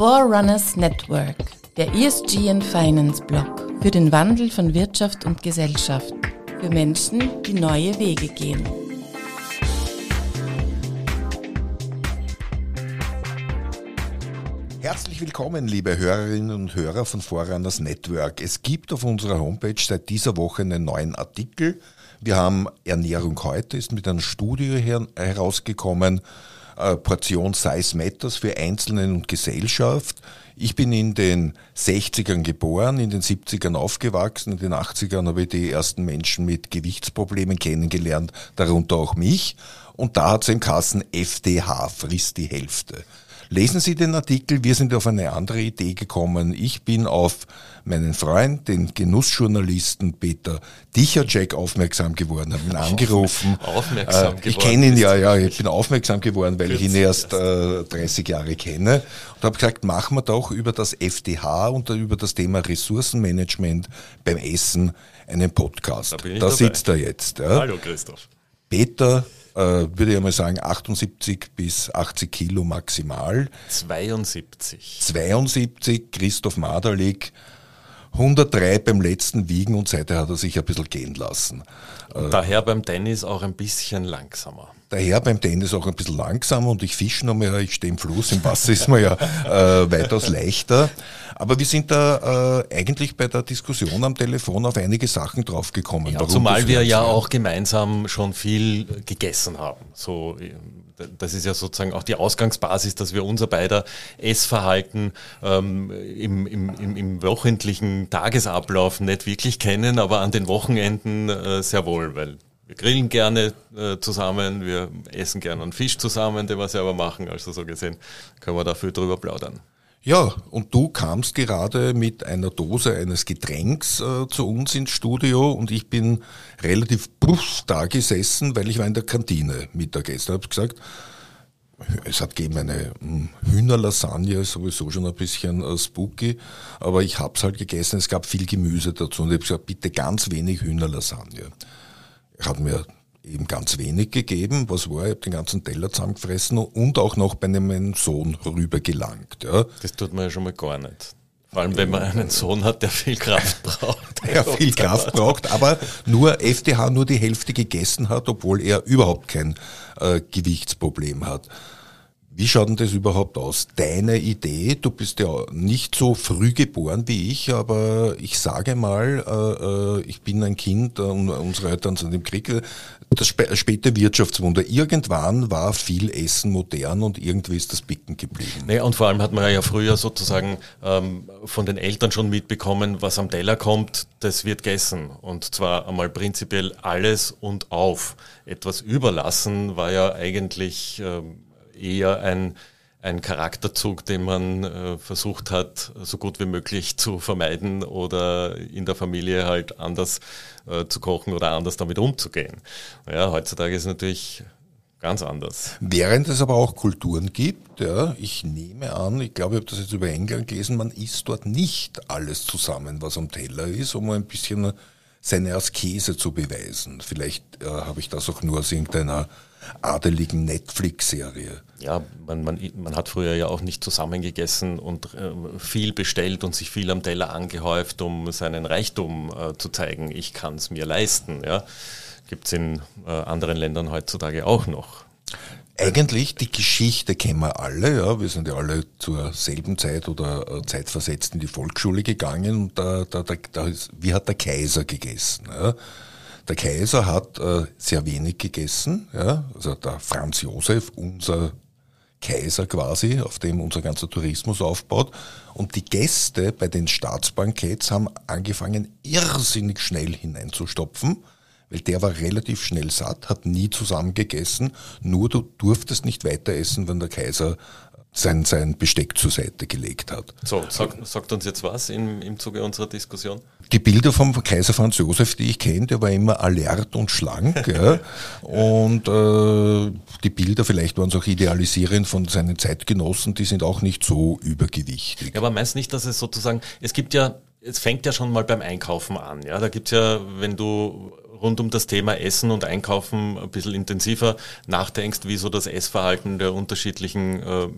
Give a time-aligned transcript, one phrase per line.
[0.00, 1.36] Forerunners Network,
[1.76, 6.14] der ESG and Finance Blog für den Wandel von Wirtschaft und Gesellschaft,
[6.58, 8.66] für Menschen, die neue Wege gehen.
[14.80, 18.40] Herzlich willkommen, liebe Hörerinnen und Hörer von Forerunners Network.
[18.40, 21.78] Es gibt auf unserer Homepage seit dieser Woche einen neuen Artikel.
[22.22, 26.22] Wir haben Ernährung heute, ist mit einer Studie her herausgekommen,
[27.02, 30.16] Portion Size Matters für Einzelnen und Gesellschaft.
[30.56, 35.48] Ich bin in den 60ern geboren, in den 70ern aufgewachsen, in den 80ern habe ich
[35.48, 39.56] die ersten Menschen mit Gewichtsproblemen kennengelernt, darunter auch mich.
[39.96, 43.04] Und da hat es im Kassen FDH, frisst die Hälfte.
[43.52, 46.54] Lesen Sie den Artikel, wir sind auf eine andere Idee gekommen.
[46.54, 47.48] Ich bin auf
[47.84, 50.60] meinen Freund, den Genussjournalisten Peter
[50.94, 53.58] Dichercheck aufmerksam geworden, habe ihn angerufen.
[53.60, 57.32] Aufmerksam äh, Ich kenne ihn ja, ja, ich bin aufmerksam geworden, weil ich ihn erst
[57.32, 59.02] äh, 30 Jahre kenne
[59.34, 63.88] und habe gesagt, machen wir doch über das FDH und über das Thema Ressourcenmanagement
[64.22, 64.92] beim Essen
[65.26, 66.12] einen Podcast.
[66.12, 67.40] Da, da sitzt er jetzt.
[67.40, 67.58] Ja.
[67.58, 68.28] Hallo Christoph.
[68.70, 69.26] Peter
[69.56, 73.50] äh, würde ich mal sagen, 78 bis 80 Kilo maximal.
[73.68, 75.00] 72.
[75.02, 77.32] 72, Christoph Maderlik,
[78.12, 81.62] 103 beim letzten Wiegen und seither hat er sich ein bisschen gehen lassen.
[82.30, 84.68] Daher beim Tennis auch ein bisschen langsamer.
[84.88, 87.98] Daher beim Tennis auch ein bisschen langsamer und ich fische noch mehr, ich stehe im
[87.98, 89.12] Fluss, im Wasser ist mir ja
[89.84, 90.90] äh, weitaus leichter.
[91.36, 96.12] Aber wir sind da äh, eigentlich bei der Diskussion am Telefon auf einige Sachen draufgekommen.
[96.12, 99.86] Ja, zumal wir ja auch gemeinsam schon viel gegessen haben.
[99.94, 100.36] So,
[101.18, 103.84] das ist ja sozusagen auch die Ausgangsbasis, dass wir unser beider
[104.18, 105.12] Essverhalten
[105.42, 111.86] ähm, im, im, im, wöchentlichen Tagesablauf nicht wirklich kennen, aber an den Wochenenden äh, sehr
[111.86, 116.68] wohl, weil wir grillen gerne äh, zusammen, wir essen gerne einen Fisch zusammen, den wir
[116.68, 117.28] selber machen.
[117.28, 117.96] Also so gesehen
[118.38, 119.60] können wir dafür drüber plaudern.
[120.02, 125.52] Ja, und du kamst gerade mit einer Dose eines Getränks äh, zu uns ins Studio
[125.52, 126.22] und ich bin
[126.62, 130.32] relativ puff da gesessen, weil ich war in der Kantine Mittagessen.
[130.32, 130.80] Habe gesagt,
[132.04, 136.38] es hat gegeben eine hm, Hühnerlasagne, sowieso schon ein bisschen äh, spooky,
[136.78, 137.98] aber ich hab's halt gegessen.
[137.98, 141.50] Es gab viel Gemüse dazu und ich habe gesagt, bitte ganz wenig Hühnerlasagne.
[142.38, 142.86] Er hat mir
[143.24, 144.66] eben ganz wenig gegeben.
[144.68, 145.04] Was war?
[145.04, 149.44] Ich habe den ganzen Teller zusammengefressen und auch noch bei meinem Sohn rübergelangt.
[149.44, 149.64] Ja.
[149.82, 151.14] Das tut man ja schon mal gar nicht.
[151.52, 153.98] Vor allem, wenn man einen Sohn hat, der viel Kraft braucht.
[154.24, 159.28] Der viel Kraft braucht, aber nur FDH nur die Hälfte gegessen hat, obwohl er überhaupt
[159.28, 159.54] kein
[159.98, 161.48] äh, Gewichtsproblem hat.
[162.40, 163.68] Wie schaut denn das überhaupt aus?
[163.76, 169.22] Deine Idee, du bist ja nicht so früh geboren wie ich, aber ich sage mal,
[169.26, 172.50] äh, äh ich bin ein Kind, äh, unsere Eltern sind im Krieg,
[173.10, 174.66] das späte Wirtschaftswunder.
[174.66, 178.64] Irgendwann war viel Essen modern und irgendwie ist das Bicken geblieben.
[178.66, 183.02] Naja, und vor allem hat man ja früher sozusagen ähm, von den Eltern schon mitbekommen,
[183.02, 185.10] was am Teller kommt, das wird gegessen.
[185.20, 188.16] Und zwar einmal prinzipiell alles und auf.
[188.46, 191.02] Etwas überlassen war ja eigentlich...
[191.04, 191.49] Ähm,
[191.80, 192.56] eher ein,
[193.02, 198.84] ein Charakterzug, den man äh, versucht hat, so gut wie möglich zu vermeiden oder in
[198.84, 200.20] der Familie halt anders
[200.66, 202.60] äh, zu kochen oder anders damit umzugehen.
[203.10, 204.44] Ja, heutzutage ist es natürlich
[205.00, 205.76] ganz anders.
[205.80, 209.78] Während es aber auch Kulturen gibt, ja, ich nehme an, ich glaube, ich habe das
[209.78, 214.10] jetzt über England gelesen, man isst dort nicht alles zusammen, was am Teller ist, um
[214.10, 214.72] ein bisschen
[215.22, 217.00] seine Askese zu beweisen.
[217.00, 219.28] Vielleicht äh, habe ich das auch nur aus irgendeiner
[219.82, 221.62] adeligen Netflix-Serie.
[221.78, 226.54] Ja, man, man, man hat früher ja auch nicht zusammengegessen und äh, viel bestellt und
[226.54, 230.10] sich viel am Teller angehäuft, um seinen Reichtum äh, zu zeigen.
[230.10, 231.42] Ich kann es mir leisten.
[231.44, 231.64] Ja.
[232.28, 235.04] Gibt es in äh, anderen Ländern heutzutage auch noch.
[235.78, 238.20] Eigentlich die Geschichte kennen wir alle, ja.
[238.20, 242.78] Wir sind ja alle zur selben Zeit oder äh, zeitversetzt in die Volksschule gegangen und
[242.78, 245.46] da, da, da, da ist, wie hat der Kaiser gegessen?
[245.48, 245.74] Ja?
[246.50, 251.52] Der Kaiser hat äh, sehr wenig gegessen, ja, also der Franz Josef, unser
[252.20, 255.12] Kaiser quasi, auf dem unser ganzer Tourismus aufbaut.
[255.54, 261.22] Und die Gäste bei den Staatsbanketts haben angefangen, irrsinnig schnell hineinzustopfen,
[261.68, 266.52] weil der war relativ schnell satt, hat nie zusammen gegessen, nur du durftest nicht weiter
[266.52, 267.58] essen, wenn der Kaiser
[268.12, 270.34] sein, sein Besteck zur Seite gelegt hat.
[270.44, 273.40] So, sag, sagt uns jetzt was im, im Zuge unserer Diskussion?
[273.72, 277.66] Die Bilder vom Kaiser Franz Josef, die ich kenne, der war immer alert und schlank.
[277.68, 278.00] ja.
[278.42, 279.92] Und äh,
[280.24, 284.40] die Bilder, vielleicht waren es auch idealisierend von seinen Zeitgenossen, die sind auch nicht so
[284.42, 285.34] übergewichtig.
[285.34, 288.32] Ja, aber meinst du nicht, dass es sozusagen, es gibt ja, es fängt ja schon
[288.32, 289.42] mal beim Einkaufen an.
[289.42, 293.74] Ja, da gibt's ja, wenn du rund um das Thema Essen und Einkaufen ein bisschen
[293.74, 294.36] intensiver
[294.66, 297.68] nachdenkst, wie so das Essverhalten der unterschiedlichen äh,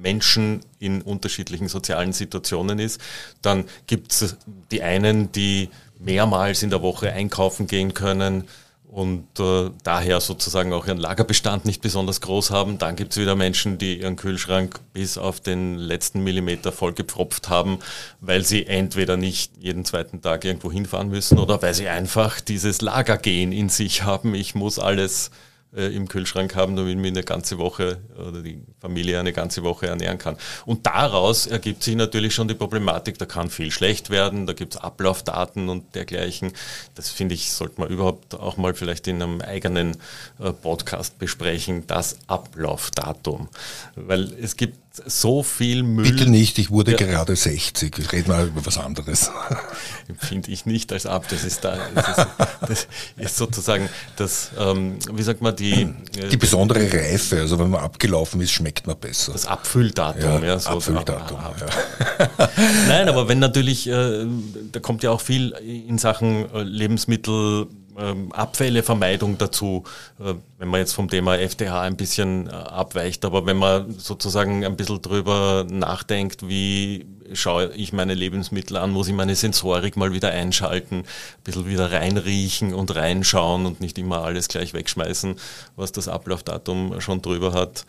[0.00, 3.00] Menschen in unterschiedlichen sozialen Situationen ist.
[3.42, 4.36] Dann gibt es
[4.70, 8.44] die einen, die mehrmals in der Woche einkaufen gehen können
[8.90, 12.78] und äh, daher sozusagen auch ihren Lagerbestand nicht besonders groß haben.
[12.78, 17.80] Dann gibt es wieder Menschen, die ihren Kühlschrank bis auf den letzten Millimeter vollgepfropft haben,
[18.20, 22.80] weil sie entweder nicht jeden zweiten Tag irgendwo hinfahren müssen oder weil sie einfach dieses
[22.80, 24.34] Lagergehen in sich haben.
[24.34, 25.30] Ich muss alles
[25.76, 29.86] äh, im Kühlschrank haben, damit mich eine ganze Woche oder die Familie eine ganze Woche
[29.86, 30.36] ernähren kann.
[30.64, 34.74] Und daraus ergibt sich natürlich schon die Problematik, da kann viel schlecht werden, da gibt
[34.74, 36.52] es Ablaufdaten und dergleichen.
[36.94, 39.96] Das finde ich, sollte man überhaupt auch mal vielleicht in einem eigenen
[40.38, 43.48] äh, Podcast besprechen, das Ablaufdatum.
[43.94, 46.10] Weil es gibt so viel Müll.
[46.10, 46.96] Bitte nicht, ich wurde ja.
[46.96, 47.98] gerade 60.
[47.98, 49.30] Ich rede mal über was anderes.
[50.08, 51.26] Empfinde ich nicht als ab.
[51.30, 52.28] Das ist da, das ist,
[52.68, 52.86] das
[53.16, 55.92] ist sozusagen das, ähm, wie sagt man, die.
[56.30, 57.40] Die besondere Reife.
[57.40, 59.32] Also wenn man abgelaufen ist, schmeckt man besser.
[59.32, 60.48] Das Abfülldatum, ja.
[60.48, 61.38] ja so Abfülldatum.
[61.38, 62.48] Ab, ja.
[62.88, 64.26] Nein, aber wenn natürlich, äh,
[64.72, 67.66] da kommt ja auch viel in Sachen äh, Lebensmittel
[67.98, 69.84] ähm, Abfällevermeidung dazu,
[70.20, 74.64] äh, wenn man jetzt vom Thema FDH ein bisschen äh, abweicht, aber wenn man sozusagen
[74.64, 80.12] ein bisschen drüber nachdenkt, wie schaue ich meine Lebensmittel an, muss ich meine Sensorik mal
[80.12, 81.04] wieder einschalten, ein
[81.44, 85.36] bisschen wieder reinriechen und reinschauen und nicht immer alles gleich wegschmeißen,
[85.76, 87.84] was das Ablaufdatum schon drüber hat.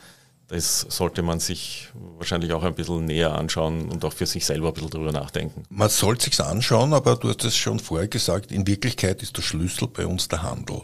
[0.50, 4.70] Das sollte man sich wahrscheinlich auch ein bisschen näher anschauen und auch für sich selber
[4.70, 5.64] ein bisschen drüber nachdenken.
[5.70, 9.44] Man sollte sich anschauen, aber du hast es schon vorher gesagt, in Wirklichkeit ist der
[9.44, 10.82] Schlüssel bei uns der Handel.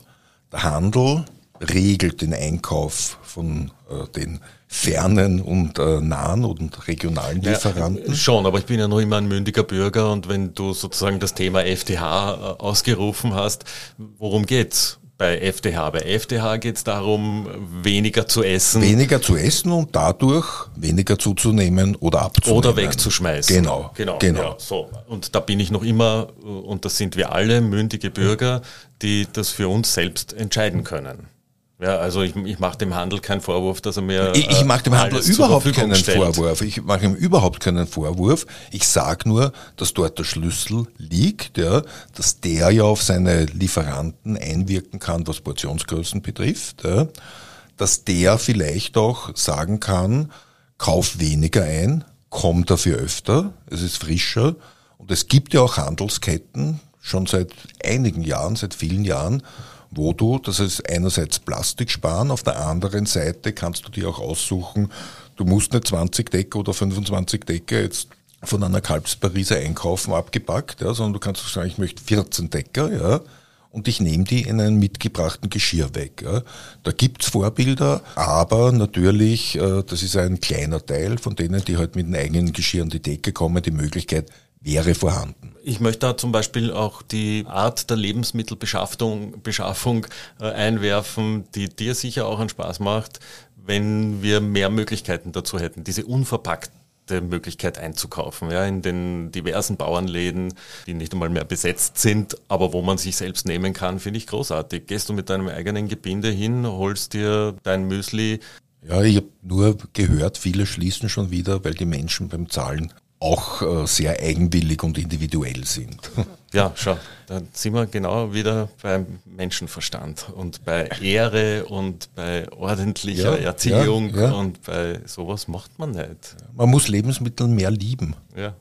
[0.52, 1.26] Der Handel
[1.60, 8.08] regelt den Einkauf von äh, den fernen und äh, nahen und regionalen Lieferanten.
[8.08, 11.20] Ja, schon, aber ich bin ja noch immer ein mündiger Bürger und wenn du sozusagen
[11.20, 13.66] das Thema FTH äh, ausgerufen hast,
[13.98, 15.00] worum geht's?
[15.18, 15.90] Bei FDH.
[15.92, 17.48] Bei FDH geht es darum,
[17.82, 18.82] weniger zu essen.
[18.82, 22.58] Weniger zu essen und dadurch weniger zuzunehmen oder abzunehmen.
[22.58, 23.56] Oder wegzuschmeißen.
[23.56, 23.92] Genau.
[23.96, 24.18] Genau.
[24.20, 24.42] genau.
[24.42, 24.90] Ja, so.
[25.08, 28.62] Und da bin ich noch immer, und das sind wir alle, mündige Bürger,
[29.02, 31.35] die das für uns selbst entscheiden können.
[31.78, 34.32] Ja, also ich, ich mache dem Handel keinen Vorwurf, dass er mir.
[34.34, 36.18] Ich, ich mache dem Handel überhaupt keinen stellt.
[36.18, 36.62] Vorwurf.
[36.62, 38.46] Ich mache ihm überhaupt keinen Vorwurf.
[38.72, 41.82] Ich sage nur, dass dort der Schlüssel liegt, ja,
[42.14, 47.08] dass der ja auf seine Lieferanten einwirken kann, was Portionsgrößen betrifft, ja,
[47.76, 50.32] dass der vielleicht auch sagen kann,
[50.78, 54.56] kauf weniger ein, komm dafür öfter, es ist frischer.
[54.98, 57.52] Und es gibt ja auch Handelsketten, schon seit
[57.84, 59.44] einigen Jahren, seit vielen Jahren,
[59.96, 64.20] wo du, das ist einerseits Plastik sparen, auf der anderen Seite kannst du dir auch
[64.20, 64.92] aussuchen,
[65.36, 68.10] du musst nicht 20 Decker oder 25 Decker jetzt
[68.44, 73.22] von einer Kalbspariser einkaufen, abgepackt, ja, sondern du kannst sagen, ich möchte 14 Decker, ja,
[73.76, 76.22] und ich nehme die in einen mitgebrachten Geschirr weg.
[76.24, 76.44] Ja.
[76.84, 81.98] Da gibt's Vorbilder, aber natürlich, äh, das ist ein kleiner Teil von denen, die halt
[81.98, 84.32] mit dem eigenen Geschirr an die Decke kommen, die Möglichkeit
[84.66, 85.56] wäre vorhanden.
[85.64, 90.08] Ich möchte da zum Beispiel auch die Art der Lebensmittelbeschaffung Beschaffung,
[90.40, 93.20] äh, einwerfen, die dir sicher auch einen Spaß macht,
[93.56, 100.54] wenn wir mehr Möglichkeiten dazu hätten, diese unverpackte Möglichkeit einzukaufen, ja, in den diversen Bauernläden,
[100.88, 104.28] die nicht einmal mehr besetzt sind, aber wo man sich selbst nehmen kann, finde ich
[104.28, 104.88] großartig.
[104.88, 108.40] Gehst du mit deinem eigenen Gebinde hin, holst dir dein Müsli,
[108.88, 113.62] ja, ich habe nur gehört, viele schließen schon wieder, weil die Menschen beim Zahlen auch
[113.62, 116.12] äh, sehr eigenwillig und individuell sind.
[116.54, 123.38] Ja, schau, da sind wir genau wieder beim Menschenverstand und bei Ehre und bei ordentlicher
[123.40, 124.32] ja, Erziehung ja, ja.
[124.32, 126.36] und bei sowas macht man nicht.
[126.54, 128.16] Man muss Lebensmittel mehr lieben.
[128.38, 128.56] Ja.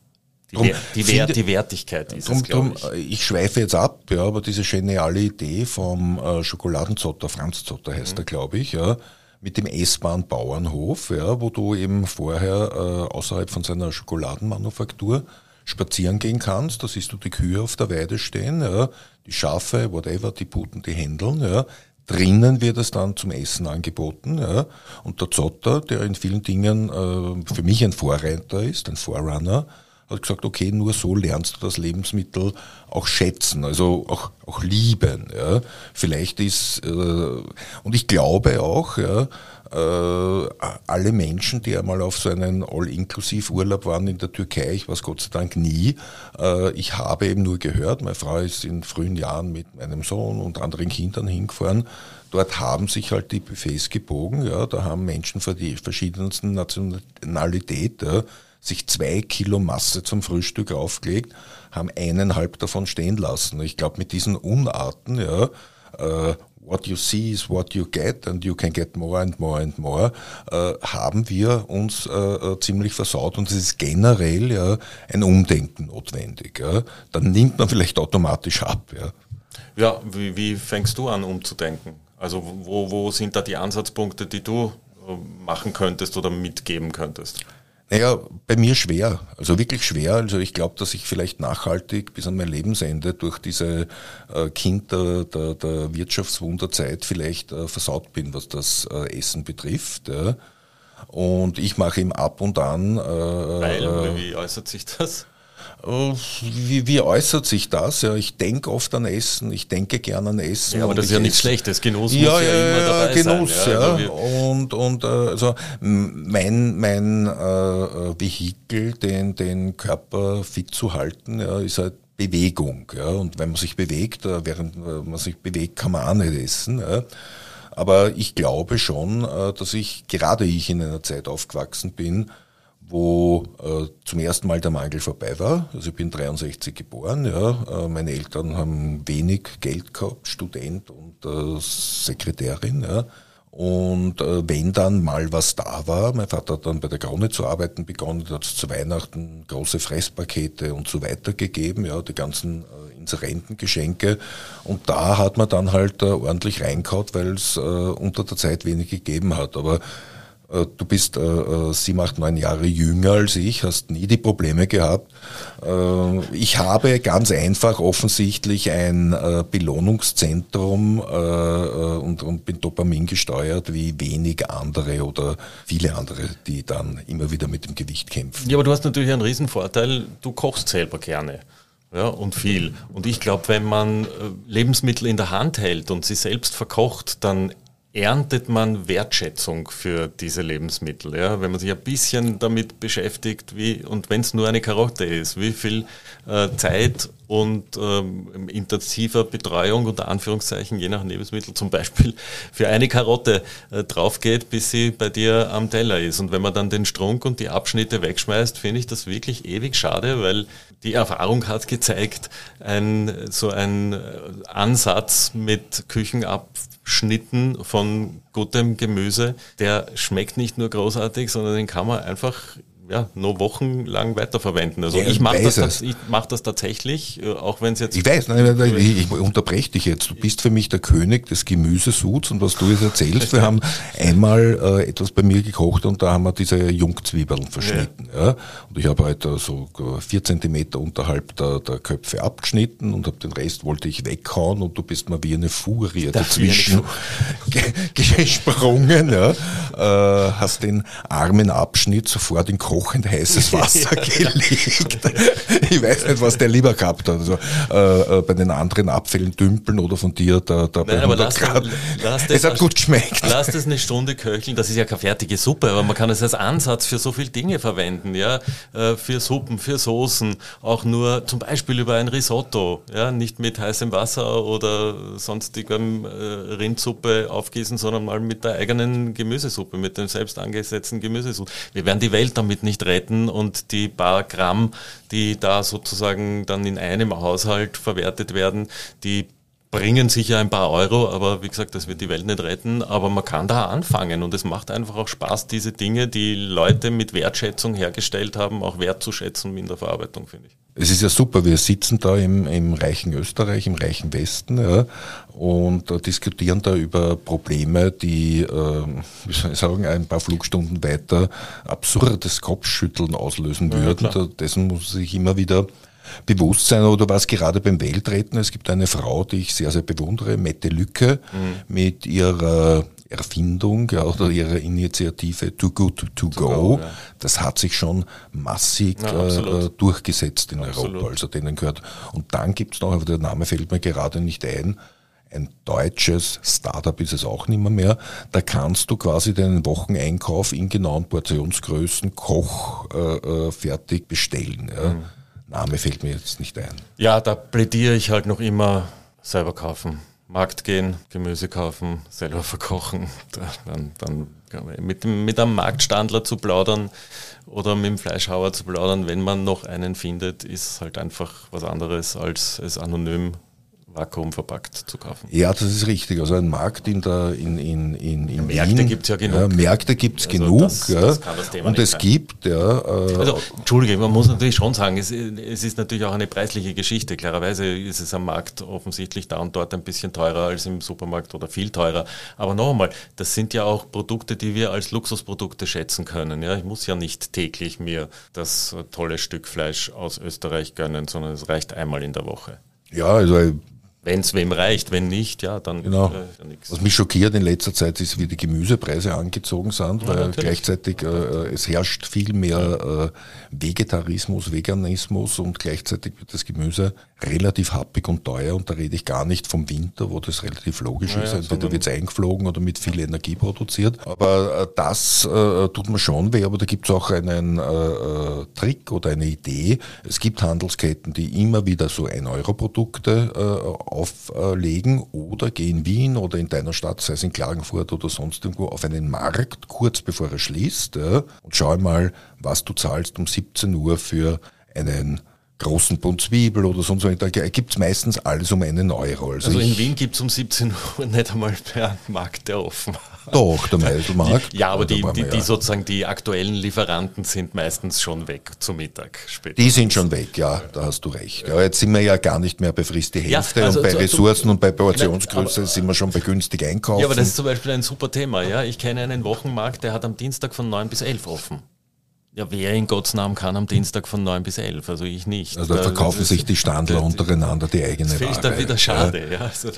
[0.51, 3.13] Die, drum, die, Wert, die Wertigkeit ist drum, es, drum, ich.
[3.13, 3.25] Ich.
[3.25, 8.23] schweife jetzt ab, ja, aber diese geniale Idee vom äh, Schokoladenzotter, Franz Zotter heißt mhm.
[8.23, 8.97] er, glaube ich, ja,
[9.45, 15.27] mit dem S-Bahn Bauernhof, ja, wo du eben vorher äh, außerhalb von seiner Schokoladenmanufaktur
[15.67, 16.83] spazieren gehen kannst.
[16.83, 18.89] Da siehst du die Kühe auf der Weide stehen, ja,
[19.27, 21.43] die Schafe, whatever, die Puten, die Händeln.
[21.43, 21.67] Ja.
[22.07, 24.39] Drinnen wird es dann zum Essen angeboten.
[24.39, 24.65] Ja.
[25.05, 29.67] Und der Zotter, der in vielen Dingen äh, für mich ein Vorreiter ist, ein Forerunner,
[30.09, 32.53] hat gesagt, okay, nur so lernst du das Lebensmittel
[32.89, 35.29] auch schätzen, also auch, auch lieben.
[35.37, 35.61] Ja.
[35.93, 39.29] Vielleicht ist, äh, und ich glaube auch, ja,
[39.75, 40.49] äh,
[40.87, 45.21] alle Menschen, die einmal auf so einen All-Inklusiv-Urlaub waren in der Türkei, ich war Gott
[45.21, 45.97] sei Dank nie,
[46.39, 50.41] äh, ich habe eben nur gehört, meine Frau ist in frühen Jahren mit meinem Sohn
[50.41, 51.89] und anderen Kindern hingefahren,
[52.31, 58.23] dort haben sich halt die Buffets gebogen, ja, da haben Menschen verschiedensten Nationalitäten ja,
[58.67, 61.35] sich zwei Kilo Masse zum Frühstück aufgelegt,
[61.71, 63.61] haben eineinhalb davon stehen lassen.
[63.61, 65.51] Ich glaube, mit diesen Unarten, ja,
[65.99, 69.61] äh, what you see is what you get and you can get more and more
[69.61, 70.13] and more,
[70.51, 74.79] äh, haben wir uns äh, äh ziemlich versaut und es ist generell ja
[75.13, 76.59] ein Umdenken notwendig.
[76.59, 76.83] Ja.
[77.13, 78.93] Dann nimmt man vielleicht automatisch ab.
[78.97, 79.13] Ja,
[79.77, 81.97] ja wie, wie fängst du an umzudenken?
[82.17, 84.73] Also wo, wo sind da die Ansatzpunkte, die du
[85.07, 87.45] äh, machen könntest oder mitgeben könntest?
[87.91, 90.15] Naja, bei mir schwer, also wirklich schwer.
[90.15, 93.89] Also ich glaube, dass ich vielleicht nachhaltig bis an mein Lebensende durch diese
[94.33, 100.09] äh, Kind der, der, der Wirtschaftswunderzeit vielleicht äh, versaut bin, was das äh, Essen betrifft.
[100.09, 100.37] Ja.
[101.09, 102.97] Und ich mache ihm ab und an.
[102.97, 105.27] Äh, Weil, äh, wie äußert sich das?
[105.87, 108.03] Äh, wie, wie äußert sich das?
[108.03, 110.79] Ja, ich denke oft an Essen, ich denke gern an Essen.
[110.79, 111.81] Ja, aber das ist ja nichts Schlechtes.
[111.81, 113.73] Genuss ja, muss ja, ja immer dabei Genuss, sein.
[113.73, 114.11] Ja, ja.
[114.11, 120.95] Also und und äh, also mein mein äh, äh, Vehikel, den den Körper fit zu
[120.95, 122.91] halten, ja, ist halt Bewegung.
[122.97, 126.79] Ja, und wenn man sich bewegt, während man sich bewegt, kann man auch nicht essen.
[126.79, 127.03] Ja.
[127.73, 132.31] Aber ich glaube schon, dass ich gerade ich in einer Zeit aufgewachsen bin,
[132.89, 135.69] wo äh, zum ersten Mal der Mangel vorbei war.
[135.73, 137.85] Also ich bin 63 geboren, ja.
[137.85, 143.07] Äh, meine Eltern haben wenig Geld gehabt, Student und äh, Sekretärin, ja.
[143.57, 147.29] Und äh, wenn dann mal was da war, mein Vater hat dann bei der Krone
[147.29, 152.63] zu arbeiten begonnen, hat zu Weihnachten große Fresspakete und so weiter gegeben, ja, die ganzen
[152.63, 154.19] äh, Inserentengeschenke.
[154.65, 158.65] Und da hat man dann halt äh, ordentlich reinkaut, weil es äh, unter der Zeit
[158.65, 159.57] wenig gegeben hat.
[159.57, 159.79] Aber
[160.49, 164.67] du bist äh, äh, sieben, acht, neun Jahre jünger als ich, hast nie die Probleme
[164.67, 165.13] gehabt.
[165.65, 173.73] Äh, ich habe ganz einfach offensichtlich ein äh, Belohnungszentrum äh, und, und bin Dopamin gesteuert
[173.73, 178.49] wie wenig andere oder viele andere, die dann immer wieder mit dem Gewicht kämpfen.
[178.51, 181.41] Ja, aber du hast natürlich einen Riesenvorteil, du kochst selber gerne.
[181.93, 182.75] Ja, und viel.
[182.93, 184.09] Und ich glaube, wenn man
[184.49, 187.53] Lebensmittel in der Hand hält und sie selbst verkocht, dann
[187.95, 191.17] erntet man Wertschätzung für diese Lebensmittel.
[191.17, 191.41] Ja?
[191.41, 195.41] Wenn man sich ein bisschen damit beschäftigt, wie, und wenn es nur eine Karotte ist,
[195.41, 195.87] wie viel
[196.27, 202.15] äh, Zeit und ähm, intensiver Betreuung unter Anführungszeichen je nach Lebensmittel zum Beispiel
[202.53, 206.19] für eine Karotte äh, drauf geht, bis sie bei dir am Teller ist.
[206.19, 209.77] Und wenn man dann den Strunk und die Abschnitte wegschmeißt, finde ich das wirklich ewig
[209.77, 210.47] schade, weil
[210.83, 213.99] die Erfahrung hat gezeigt, ein, so ein äh,
[214.49, 215.85] Ansatz mit
[216.85, 223.09] Küchenabschnitten von gutem Gemüse, der schmeckt nicht nur großartig, sondern den kann man einfach ja,
[223.15, 224.85] nur wochenlang weiterverwenden.
[224.85, 227.97] Also ja, ich mache das, ich mach das tatsächlich, äh, auch wenn es jetzt...
[227.97, 230.11] Ich weiß, nein, nein, ich, ich unterbreche dich jetzt.
[230.11, 233.61] Du bist für mich der König des Gemüsesuds und was du jetzt erzählst, wir haben
[233.99, 238.09] einmal äh, etwas bei mir gekocht und da haben wir diese Jungzwiebeln verschnitten.
[238.15, 238.27] Ja.
[238.27, 238.37] ja.
[238.69, 239.69] Und ich habe halt äh, so
[240.01, 244.77] vier Zentimeter unterhalb der, der Köpfe abgeschnitten und habe den Rest wollte ich weghauen und
[244.77, 246.83] du bist mal wie eine Furie dazwischen
[247.95, 249.11] gesprungen.
[249.11, 249.31] Ja.
[249.31, 254.99] Äh, hast den armen Abschnitt sofort in kochend heißes Wasser gelegt.
[255.71, 257.19] ich weiß nicht, was der lieber gehabt hat.
[257.19, 257.39] Also,
[257.71, 261.37] äh, äh, bei den anderen Abfällen dümpeln oder von dir da, da Nein, aber lass,
[261.37, 261.65] Grad.
[262.03, 263.21] Lass es hat gut geschmeckt.
[263.29, 264.57] Lass das eine Stunde köcheln.
[264.57, 267.31] Das ist ja keine fertige Suppe, aber man kann es als Ansatz für so viele
[267.31, 268.15] Dinge verwenden.
[268.15, 268.41] Ja,
[268.73, 272.83] äh, für Suppen, für Soßen, auch nur zum Beispiel über ein Risotto.
[272.93, 279.15] Ja, nicht mit heißem Wasser oder sonstigem äh, Rindsuppe aufgießen, sondern mal mit der eigenen
[279.15, 281.53] Gemüsesuppe, mit dem selbst angesetzten Gemüsesuppe.
[281.73, 284.73] Wir werden die Welt damit nicht retten und die paar Gramm,
[285.11, 288.69] die da sozusagen dann in einem Haushalt verwertet werden,
[289.05, 289.29] die
[289.75, 293.11] bringen sicher ein paar Euro, aber wie gesagt, das wird die Welt nicht retten, aber
[293.11, 297.13] man kann da anfangen und es macht einfach auch Spaß, diese Dinge, die Leute mit
[297.13, 300.57] Wertschätzung hergestellt haben, auch wertzuschätzen in der Verarbeitung, finde ich.
[300.77, 304.87] Es ist ja super, wir sitzen da im, im reichen Österreich, im reichen Westen ja,
[305.33, 308.85] und äh, diskutieren da über Probleme, die, äh,
[309.27, 311.31] wie soll ich sagen, ein paar Flugstunden weiter
[311.65, 314.09] absurdes Kopfschütteln auslösen ja, würden.
[314.13, 315.67] Da, dessen muss sich immer wieder
[316.27, 318.39] bewusst sein oder was gerade beim Weltretten.
[318.39, 321.75] Es gibt eine Frau, die ich sehr, sehr bewundere, Mette Lücke, mhm.
[321.75, 326.49] mit ihrer Erfindung ja, oder ihrer Initiative Too Good To, to, Go.
[326.49, 326.91] go ja.
[327.19, 330.95] Das hat sich schon massig ja, äh, durchgesetzt in absolut.
[330.97, 331.11] Europa.
[331.11, 331.83] Also denen gehört.
[332.13, 334.79] Und dann gibt es noch, aber der Name fällt mir gerade nicht ein,
[335.31, 337.99] ein deutsches Startup ist es auch nicht mehr, mehr.
[338.31, 344.67] Da kannst du quasi deinen Wocheneinkauf in genauen Portionsgrößen Koch äh, äh bestellen.
[344.67, 345.05] Mhm.
[345.47, 346.75] Name fällt mir jetzt nicht ein.
[346.97, 348.89] Ja, da plädiere ich halt noch immer
[349.23, 350.01] selber kaufen.
[350.27, 353.09] Markt gehen, Gemüse kaufen, selber verkochen,
[353.67, 354.27] dann, dann
[354.81, 356.91] mit, dem, mit einem Marktstandler zu plaudern
[357.47, 361.65] oder mit dem Fleischhauer zu plaudern, wenn man noch einen findet, ist halt einfach was
[361.65, 363.33] anderes, als es anonym
[363.95, 365.29] vakuumverpackt zu kaufen.
[365.31, 366.21] Ja, das ist richtig.
[366.21, 369.41] Also ein Markt in der in, in, in, in Märkte gibt es ja genug.
[369.41, 370.61] Ja, Märkte gibt es also genug.
[370.61, 371.01] Das, ja.
[371.01, 371.21] Das
[371.63, 372.01] und es sein.
[372.01, 372.79] gibt, ja.
[372.79, 376.75] Äh, also, Entschuldige, man muss natürlich schon sagen, es, es, ist natürlich auch eine preisliche
[376.75, 377.17] Geschichte.
[377.17, 381.35] Klarerweise ist es am Markt offensichtlich da und dort ein bisschen teurer als im Supermarkt
[381.35, 382.05] oder viel teurer.
[382.37, 386.43] Aber noch einmal, das sind ja auch Produkte, die wir als Luxusprodukte schätzen können.
[386.43, 391.33] Ja, ich muss ja nicht täglich mir das tolle Stück Fleisch aus Österreich gönnen, sondern
[391.33, 392.59] es reicht einmal in der Woche.
[392.91, 393.53] Ja, also
[394.05, 396.09] wenn es wem reicht, wenn nicht, ja, dann genau.
[396.09, 396.71] Äh, ja nichts.
[396.71, 400.37] Was mich schockiert in letzter Zeit ist, wie die Gemüsepreise angezogen sind, ja, weil natürlich.
[400.37, 403.19] gleichzeitig äh, es herrscht viel mehr äh,
[403.51, 409.05] Vegetarismus, Veganismus und gleichzeitig wird das Gemüse relativ happig und teuer und da rede ich
[409.05, 412.61] gar nicht vom Winter, wo das relativ logisch ja, ist, entweder wird es eingeflogen oder
[412.61, 413.99] mit viel Energie produziert.
[414.07, 417.63] Aber äh, das äh, tut mir schon weh, aber da gibt es auch einen äh,
[417.63, 419.79] äh, Trick oder eine Idee.
[420.07, 426.39] Es gibt Handelsketten, die immer wieder so 1-Euro-Produkte äh, auflegen oder geh in Wien oder
[426.39, 430.31] in deiner Stadt, sei es in Klagenfurt oder sonst irgendwo, auf einen Markt, kurz bevor
[430.31, 434.41] er schließt und schau mal, was du zahlst um 17 Uhr für
[434.75, 435.21] einen
[435.59, 437.17] großen Bund Zwiebel oder sonst was.
[437.17, 439.33] Da gibt es meistens alles um einen Euro.
[439.33, 442.61] Also, also in Wien gibt es um 17 Uhr nicht einmal mehr einen Markt, der
[442.61, 442.97] offen
[443.33, 444.53] Doch, der Meiselmarkt.
[444.53, 449.19] ja, aber die, die, die, sozusagen die aktuellen Lieferanten sind meistens schon weg zum Mittag
[449.27, 449.55] später.
[449.55, 451.47] Die sind schon weg, ja, da hast du recht.
[451.49, 453.85] Ja, jetzt sind wir ja gar nicht mehr bei Frist die Hälfte ja, also und
[453.85, 457.01] bei Ressourcen und bei Portionsgröße nein, sind wir schon bei günstig einkaufen.
[457.01, 458.43] Ja, aber das ist zum Beispiel ein super Thema.
[458.43, 461.63] Ja, Ich kenne einen Wochenmarkt, der hat am Dienstag von 9 bis 11 offen.
[462.37, 465.57] Ja, wer in Gottes Namen kann am Dienstag von 9 bis 11, also ich nicht.
[465.57, 468.29] Also da verkaufen das, sich die Standler untereinander die eigene das Ware.
[468.29, 469.33] Das ist dann wieder schade, ja.
[469.33, 469.71] ja also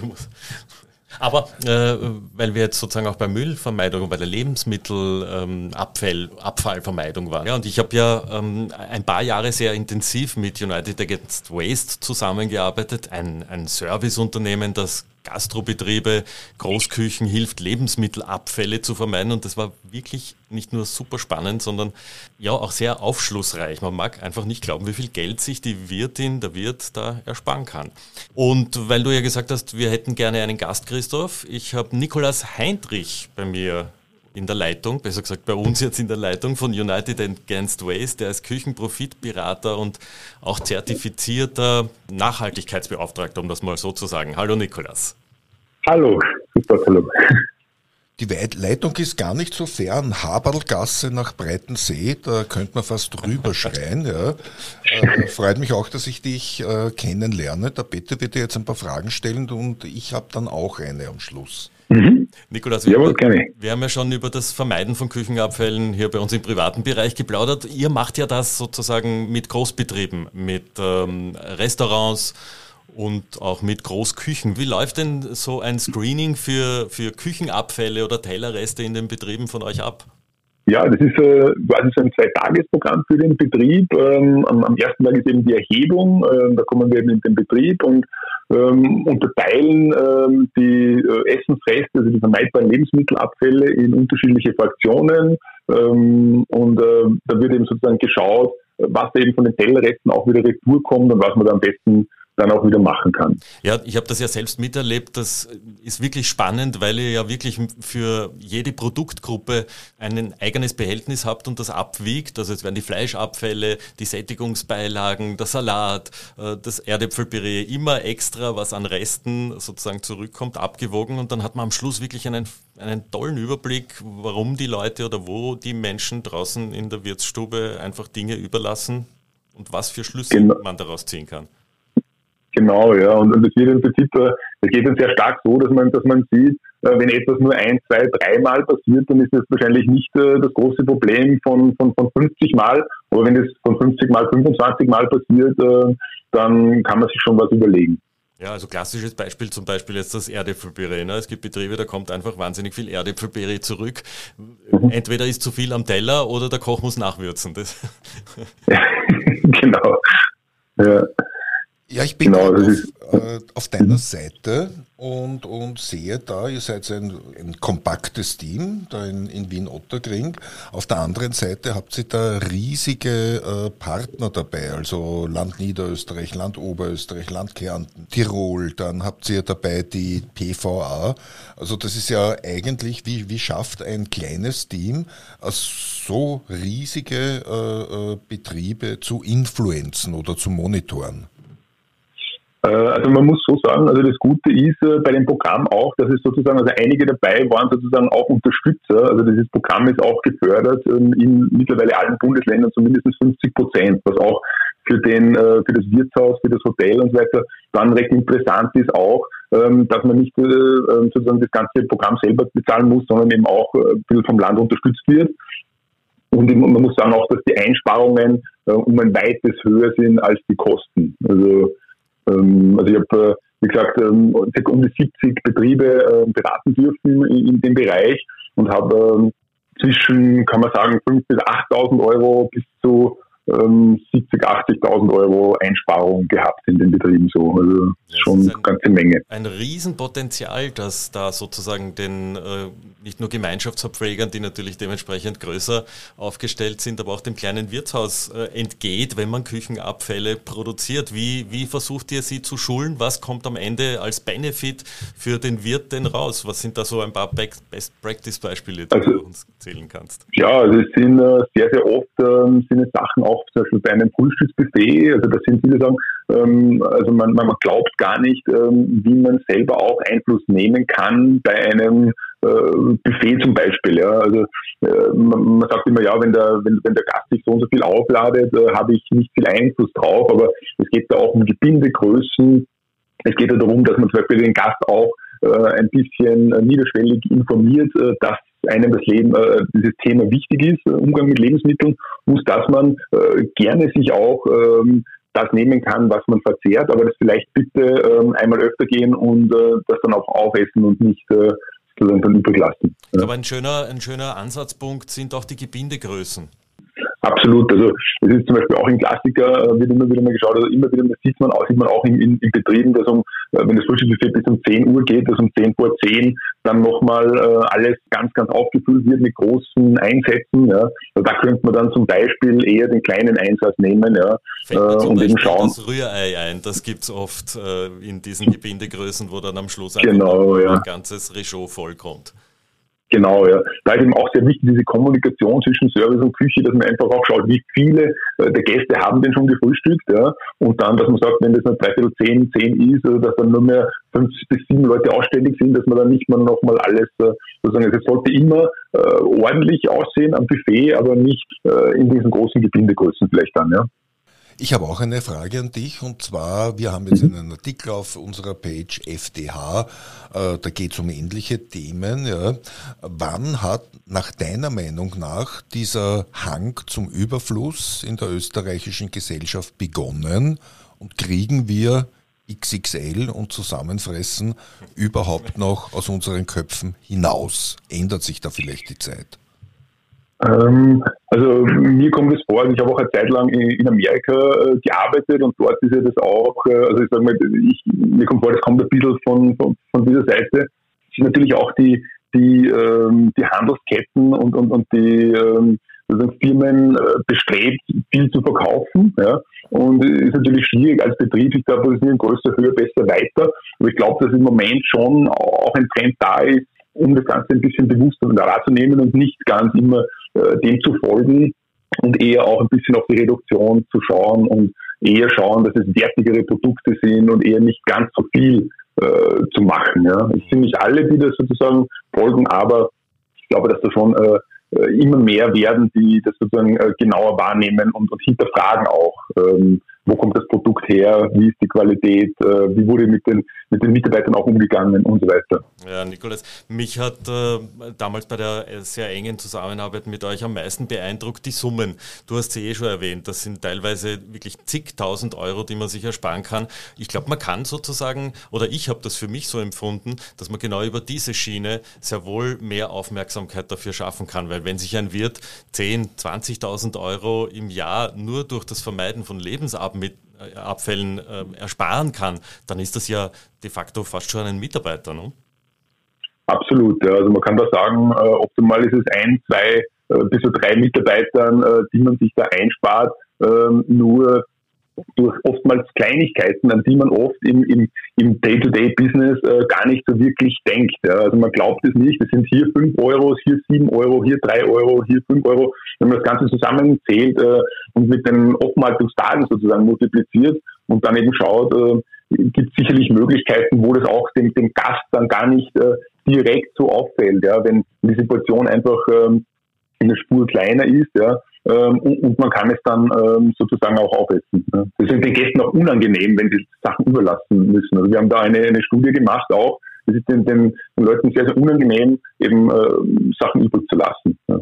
[1.19, 1.97] aber äh,
[2.35, 7.47] weil wir jetzt sozusagen auch bei Müllvermeidung und bei der Lebensmittelabfallvermeidung ähm, waren.
[7.47, 12.01] Ja, und ich habe ja ähm, ein paar Jahre sehr intensiv mit United Against Waste
[12.01, 16.25] zusammengearbeitet, ein, ein Serviceunternehmen, das Gastrobetriebe,
[16.59, 19.33] Großküchen hilft, Lebensmittelabfälle zu vermeiden.
[19.33, 21.93] Und das war wirklich nicht nur super spannend, sondern
[22.39, 23.83] ja auch sehr aufschlussreich.
[23.83, 27.65] Man mag einfach nicht glauben, wie viel Geld sich die Wirtin, der Wirt da ersparen
[27.65, 27.91] kann.
[28.35, 32.57] Und weil du ja gesagt hast, wir hätten gerne einen Gast, Christoph, ich habe Nikolaus
[32.59, 33.91] Heinrich bei mir
[34.37, 38.19] in der Leitung, besser gesagt bei uns jetzt in der Leitung von United Against Waste,
[38.19, 39.99] der ist Küchenprofitberater und
[40.43, 44.37] auch zertifizierter Nachhaltigkeitsbeauftragter, um das mal so zu sagen.
[44.37, 45.17] Hallo Nikolas.
[45.89, 46.19] Hallo,
[46.53, 47.09] super, hallo.
[48.19, 48.25] Die
[48.57, 50.21] Leitung ist gar nicht so fern.
[50.21, 54.05] Haberlgasse nach Breitensee, da könnte man fast drüber schreien.
[54.05, 54.35] Ja.
[54.83, 57.71] Äh, freut mich auch, dass ich dich äh, kennenlerne.
[57.71, 61.07] Der Peter wird dir jetzt ein paar Fragen stellen und ich habe dann auch eine
[61.07, 61.71] am Schluss.
[61.89, 62.31] Mhm.
[62.51, 63.15] Nikolas, wir, Jawohl,
[63.57, 67.15] wir haben ja schon über das Vermeiden von Küchenabfällen hier bei uns im privaten Bereich
[67.15, 67.65] geplaudert.
[67.65, 72.35] Ihr macht ja das sozusagen mit Großbetrieben, mit ähm, Restaurants
[72.97, 74.57] und auch mit Großküchen.
[74.57, 79.63] Wie läuft denn so ein Screening für, für Küchenabfälle oder Tellerreste in den Betrieben von
[79.63, 80.05] euch ab?
[80.69, 83.87] Ja, das ist äh, quasi so ein Zweitagesprogramm für den Betrieb.
[83.93, 87.21] Ähm, am, am, ersten Tag ist eben die Erhebung, äh, da kommen wir eben in
[87.21, 88.05] den Betrieb und
[88.51, 95.37] ähm, unterteilen ähm, die äh, Essensreste, also die vermeidbaren Lebensmittelabfälle in unterschiedliche Fraktionen
[95.71, 100.45] ähm, und äh, da wird eben sozusagen geschaut, was eben von den Tellerresten auch wieder
[100.45, 103.41] retour kommt und was man da am besten dann auch wieder machen kann.
[103.63, 105.17] Ja, ich habe das ja selbst miterlebt.
[105.17, 105.49] Das
[105.83, 109.67] ist wirklich spannend, weil ihr ja wirklich für jede Produktgruppe
[109.99, 112.39] ein eigenes Behältnis habt und das abwiegt.
[112.39, 118.75] Also es werden die Fleischabfälle, die Sättigungsbeilagen, der Salat, äh, das Erdäpfelpüree, immer extra, was
[118.75, 122.47] an Resten sozusagen zurückkommt, abgewogen und dann hat man am Schluss wirklich einen,
[122.77, 128.09] einen tollen Überblick, warum die Leute oder wo die Menschen draußen in der Wirtsstube einfach
[128.09, 129.07] Dinge überlassen
[129.55, 130.57] und was für Schlüsse genau.
[130.63, 131.49] man daraus ziehen kann.
[132.57, 133.13] Genau, ja.
[133.13, 134.31] Und, und das wird im Prinzip, äh,
[134.63, 137.55] das geht dann sehr stark so, dass man, dass man sieht, äh, wenn etwas nur
[137.55, 141.93] ein, zwei, dreimal passiert, dann ist das wahrscheinlich nicht äh, das große Problem von, von,
[141.95, 142.83] von 50 Mal.
[143.11, 145.55] Aber wenn es von 50 Mal 25 Mal passiert,
[146.33, 148.01] dann kann man sich schon was überlegen.
[148.39, 151.05] Ja, also klassisches Beispiel zum Beispiel jetzt das Erdäpfelpüree.
[151.05, 151.15] Ne?
[151.15, 154.03] Es gibt Betriebe, da kommt einfach wahnsinnig viel Erdäpfelpüree zurück.
[154.37, 154.91] Mhm.
[154.91, 157.55] Entweder ist zu viel am Teller oder der Koch muss nachwürzen.
[157.55, 157.81] Das
[158.67, 158.81] ja,
[159.43, 159.97] genau.
[160.79, 161.07] Ja.
[161.89, 166.91] Ja, ich bin genau, auf, äh, auf, deiner Seite und, und sehe da, ihr seid
[166.91, 170.37] ein, ein kompaktes Team da in, in Wien-Otterkring.
[170.73, 176.59] Auf der anderen Seite habt ihr da riesige äh, Partner dabei, also Land Niederösterreich, Land
[176.59, 181.15] Oberösterreich, Land Kärnten, Tirol, dann habt ihr dabei die PVA.
[181.55, 185.07] Also das ist ja eigentlich, wie, wie schafft ein kleines Team
[185.41, 191.29] so riesige äh, äh Betriebe zu influenzen oder zu monitoren?
[192.67, 195.95] Äh, also man muss so sagen, also das Gute ist äh, bei dem Programm auch,
[195.97, 199.11] dass es sozusagen, also einige dabei waren sozusagen auch Unterstützer.
[199.11, 204.01] Also dieses Programm ist auch gefördert ähm, in mittlerweile allen Bundesländern zu mindestens 50 Prozent,
[204.05, 204.41] was auch
[204.89, 208.71] für den, äh, für das Wirtshaus, für das Hotel und so weiter dann recht interessant
[208.75, 213.47] ist auch, ähm, dass man nicht sozusagen das ganze Programm selber bezahlen muss, sondern eben
[213.47, 215.31] auch ein bisschen vom Land unterstützt wird.
[216.31, 220.57] Und man muss sagen auch, dass die Einsparungen um ein weites höher sind als die
[220.57, 221.17] Kosten.
[221.29, 221.71] Also
[222.29, 227.27] ähm, also ich habe, äh, wie gesagt, ähm, um die 70 Betriebe äh, beraten dürfen
[227.27, 229.33] in, dem Bereich und habe ähm,
[229.81, 236.27] zwischen, kann man sagen, 5.000 bis 8.000 Euro bis zu ähm, 70, 80.000 Euro Einsparung
[236.29, 237.53] gehabt in den Betrieben so.
[237.53, 239.23] Also ja, schon eine ganze Menge.
[239.29, 242.41] Ein Riesenpotenzial, das da sozusagen den äh,
[243.03, 245.85] nicht nur Gemeinschaftsverpflegern, die natürlich dementsprechend größer
[246.17, 251.15] aufgestellt sind, aber auch dem kleinen Wirtshaus äh, entgeht, wenn man Küchenabfälle produziert.
[251.15, 252.97] Wie, wie versucht ihr sie zu schulen?
[252.99, 254.85] Was kommt am Ende als Benefit
[255.17, 256.47] für den Wirt denn raus?
[256.47, 260.27] Was sind da so ein paar Best-Practice-Beispiele, die also, du uns erzählen kannst?
[260.35, 263.81] Ja, also es sind äh, sehr, sehr oft äh, sind es Sachen auch zum Beispiel
[263.81, 265.97] bei einem Frühstücksbuffet, also da sind viele sagen,
[266.29, 271.41] ähm, also man, man glaubt gar nicht, ähm, wie man selber auch Einfluss nehmen kann
[271.43, 273.99] bei einem äh, Buffet zum Beispiel.
[273.99, 274.11] Ja.
[274.11, 274.45] Also
[274.83, 277.61] äh, man, man, sagt immer, ja, wenn der, wenn, wenn der Gast sich so und
[277.61, 281.35] so viel aufladet, äh, habe ich nicht viel Einfluss drauf, aber es geht da auch
[281.35, 282.67] um Gebindegrößen.
[283.25, 287.21] Es geht ja darum, dass man zum Beispiel den Gast auch äh, ein bisschen niederschwellig
[287.31, 292.43] informiert, äh, dass einem das Leben, äh, dieses Thema wichtig ist, Umgang mit Lebensmitteln, muss,
[292.45, 292.97] dass man
[293.55, 295.05] gerne sich auch ähm,
[295.37, 299.55] das nehmen kann, was man verzehrt, aber das vielleicht bitte ähm, einmal öfter gehen und
[299.55, 301.53] äh, das dann auch aufessen und nicht äh,
[301.99, 302.95] dann übrig lassen.
[303.07, 306.49] Ich glaube, ein schöner, ein schöner Ansatzpunkt sind auch die Gebindegrößen.
[307.27, 307.73] Absolut.
[307.73, 307.91] Also
[308.23, 310.91] es ist zum Beispiel auch in Klassiker, äh, wird immer wieder mal geschaut, also immer
[310.93, 313.21] wieder sieht man auch, sieht man auch in, in, in Betrieben, dass um,
[313.53, 316.83] äh, wenn das Frühstücksbuffet bis um 10 Uhr geht, dass um 10 vor 10 dann
[316.83, 320.69] nochmal äh, alles ganz, ganz aufgefüllt wird mit großen Einsätzen.
[320.69, 320.89] Ja.
[321.15, 324.39] Also da könnte man dann zum Beispiel eher den kleinen Einsatz nehmen ja,
[324.71, 325.69] äh, und eben schauen.
[325.69, 329.95] Das Rührei ein, das gibt es oft äh, in diesen Gebindegrößen, wo dann am Schluss
[329.95, 330.75] genau, ja.
[330.75, 332.35] ein ganzes Rechot vollkommt.
[333.11, 333.63] Genau, ja.
[333.85, 337.07] Da ist eben auch sehr wichtig, diese Kommunikation zwischen Service und Küche, dass man einfach
[337.07, 340.35] auch schaut, wie viele äh, der Gäste haben denn schon gefrühstückt, ja.
[340.59, 343.53] Und dann, dass man sagt, wenn das nur dreiviertel zehn, zehn ist, äh, dass dann
[343.53, 347.09] nur mehr fünf bis sieben Leute ausständig sind, dass man dann nicht mehr nochmal alles,
[347.19, 347.31] äh,
[347.63, 352.61] sozusagen, es sollte immer äh, ordentlich aussehen am Buffet, aber nicht äh, in diesen großen
[352.61, 353.85] Gebindegrößen vielleicht dann, ja.
[354.59, 358.17] Ich habe auch eine Frage an dich und zwar, wir haben jetzt einen Artikel auf
[358.17, 359.87] unserer Page FDH,
[360.33, 362.27] äh, da geht es um ähnliche Themen.
[362.27, 362.57] Ja.
[363.03, 370.59] Wann hat nach deiner Meinung nach dieser Hang zum Überfluss in der österreichischen Gesellschaft begonnen
[370.99, 372.09] und kriegen wir
[372.51, 374.55] XXL und Zusammenfressen
[374.95, 377.77] überhaupt noch aus unseren Köpfen hinaus?
[377.91, 379.39] Ändert sich da vielleicht die Zeit?
[380.45, 384.35] Ähm, also mir kommt es vor, also ich habe auch eine Zeit lang in, Amerika
[384.35, 387.35] äh, gearbeitet und dort ist ja das auch, äh, also ich sage mal,
[387.71, 390.67] ich, mir kommt vor, das kommt ein bisschen von, von, von dieser Seite.
[391.09, 395.79] Es sind natürlich auch die, die, ähm, die Handelsketten und, und, und die ähm,
[396.43, 397.81] Firmen äh, bestrebt,
[398.13, 399.15] viel zu verkaufen.
[399.19, 399.41] Ja.
[399.71, 403.51] Und es ist natürlich schwierig als Betrieb, sich da positionieren, größer, höher, besser, weiter.
[403.81, 407.49] Aber ich glaube, dass im Moment schon auch ein Trend da ist, um das Ganze
[407.51, 410.05] ein bisschen bewusster wahrzunehmen und nicht ganz immer
[410.37, 411.53] äh, dem zu folgen
[412.03, 415.95] und eher auch ein bisschen auf die Reduktion zu schauen und eher schauen, dass es
[415.95, 418.69] wertigere Produkte sind und eher nicht ganz so viel
[419.01, 420.05] äh, zu machen.
[420.05, 420.29] Ja.
[420.31, 422.91] Es sind nicht alle, die das sozusagen folgen, aber
[423.37, 424.39] ich glaube, dass da schon äh,
[424.77, 429.15] äh immer mehr werden, die das sozusagen äh, genauer wahrnehmen und, und hinterfragen auch.
[429.37, 433.45] Ähm, wo kommt das Produkt her, wie ist die Qualität, äh, wie wurde mit den,
[433.71, 435.65] mit den Mitarbeitern auch umgegangen und so weiter.
[435.87, 437.59] Ja, Nikolas, mich hat äh,
[437.99, 441.97] damals bei der sehr engen Zusammenarbeit mit euch am meisten beeindruckt die Summen.
[442.27, 446.05] Du hast sie eh schon erwähnt, das sind teilweise wirklich zigtausend Euro, die man sich
[446.05, 446.69] ersparen kann.
[446.97, 450.61] Ich glaube, man kann sozusagen, oder ich habe das für mich so empfunden, dass man
[450.61, 455.13] genau über diese Schiene sehr wohl mehr Aufmerksamkeit dafür schaffen kann, weil wenn sich ein
[455.13, 455.41] Wirt
[455.73, 461.45] 10, 20.000 Euro im Jahr nur durch das Vermeiden von Lebensabend mit äh, Abfällen äh,
[461.59, 463.31] ersparen kann, dann ist das ja
[463.63, 465.15] de facto fast schon ein Mitarbeiter.
[465.15, 465.33] Ne?
[466.47, 467.03] Absolut.
[467.05, 467.13] Ja.
[467.15, 470.77] Also man kann da sagen, äh, optimal ist es ein, zwei äh, bis zu drei
[470.77, 473.13] Mitarbeitern, äh, die man sich da einspart.
[473.43, 474.45] Ähm, nur
[475.17, 480.19] durch oftmals Kleinigkeiten, an die man oft im, im, im Day-to-Day-Business äh, gar nicht so
[480.19, 480.95] wirklich denkt.
[481.05, 481.15] Ja.
[481.15, 484.65] Also man glaubt es nicht, es sind hier fünf Euro, hier sieben Euro, hier drei
[484.65, 485.75] Euro, hier fünf Euro.
[485.99, 487.61] Wenn man das Ganze zusammenzählt äh,
[487.95, 493.93] und mit den Oftmaltungstagen sozusagen multipliziert und dann eben schaut, äh, gibt sicherlich Möglichkeiten, wo
[493.93, 495.95] das auch dem, dem Gast dann gar nicht äh,
[496.27, 499.45] direkt so auffällt, ja, wenn die Situation einfach ähm,
[500.01, 503.99] in der Spur kleiner ist, ja, ähm, und, und, man kann es dann ähm, sozusagen
[503.99, 504.65] auch aufessen.
[504.73, 504.85] Ja.
[504.99, 507.99] Das ist den Gästen auch unangenehm, wenn sie Sachen überlassen müssen.
[507.99, 511.33] Also wir haben da eine, eine Studie gemacht auch, es ist den, den, den, Leuten
[511.33, 514.39] sehr, sehr unangenehm, eben äh, Sachen übrig zu lassen.
[514.49, 514.61] Ja.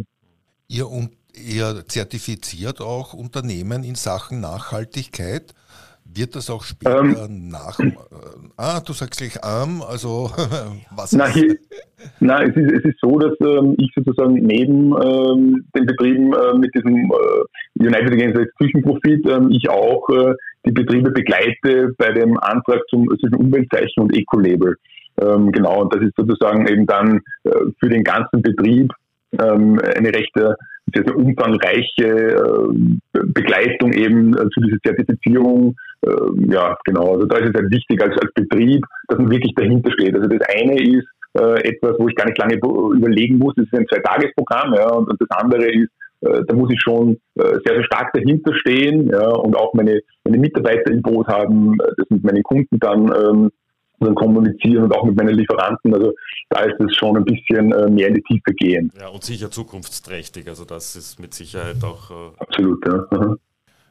[0.68, 5.54] Ihr, ihr zertifiziert auch Unternehmen in Sachen Nachhaltigkeit.
[6.06, 7.78] Wird das auch später ähm, nach.
[7.80, 7.92] Äh,
[8.56, 10.30] ah, du sagst gleich arm, also
[10.90, 11.56] was na, hier,
[12.20, 16.58] na, es ist, es ist so, dass ähm, ich sozusagen neben ähm, den Betrieben äh,
[16.58, 20.34] mit diesem äh, United Against Küchenprofit, ähm, ich auch äh,
[20.66, 24.76] die Betriebe begleite bei dem Antrag zum österreichischen Umweltzeichen und Eco-Label.
[25.20, 28.92] Ähm, genau, und das ist sozusagen eben dann äh, für den ganzen Betrieb
[29.40, 30.54] ähm, eine recht äh,
[30.92, 35.76] sehr, sehr umfangreiche äh, Begleitung eben äh, zu dieser Zertifizierung.
[36.02, 37.14] Äh, ja, genau.
[37.14, 40.14] Also da ist es halt wichtig als, als Betrieb, dass man wirklich dahinter steht.
[40.14, 43.54] Also das eine ist äh, etwas, wo ich gar nicht lange überlegen muss.
[43.56, 47.18] Das ist ein Zwei-Tages-Programm, ja, und, und das andere ist äh, da muss ich schon
[47.34, 52.08] sehr, sehr stark dahinter stehen ja, und auch meine, meine Mitarbeiter im Boot haben, das
[52.08, 53.50] mit meinen Kunden dann ähm,
[54.00, 55.94] dann kommunizieren und auch mit meinen Lieferanten.
[55.94, 56.12] Also
[56.50, 58.92] da ist es schon ein bisschen äh, mehr in die Tiefe gehen.
[58.98, 60.48] Ja, und sicher zukunftsträchtig.
[60.48, 62.10] Also das ist mit Sicherheit auch.
[62.10, 63.36] Äh Absolut, ja.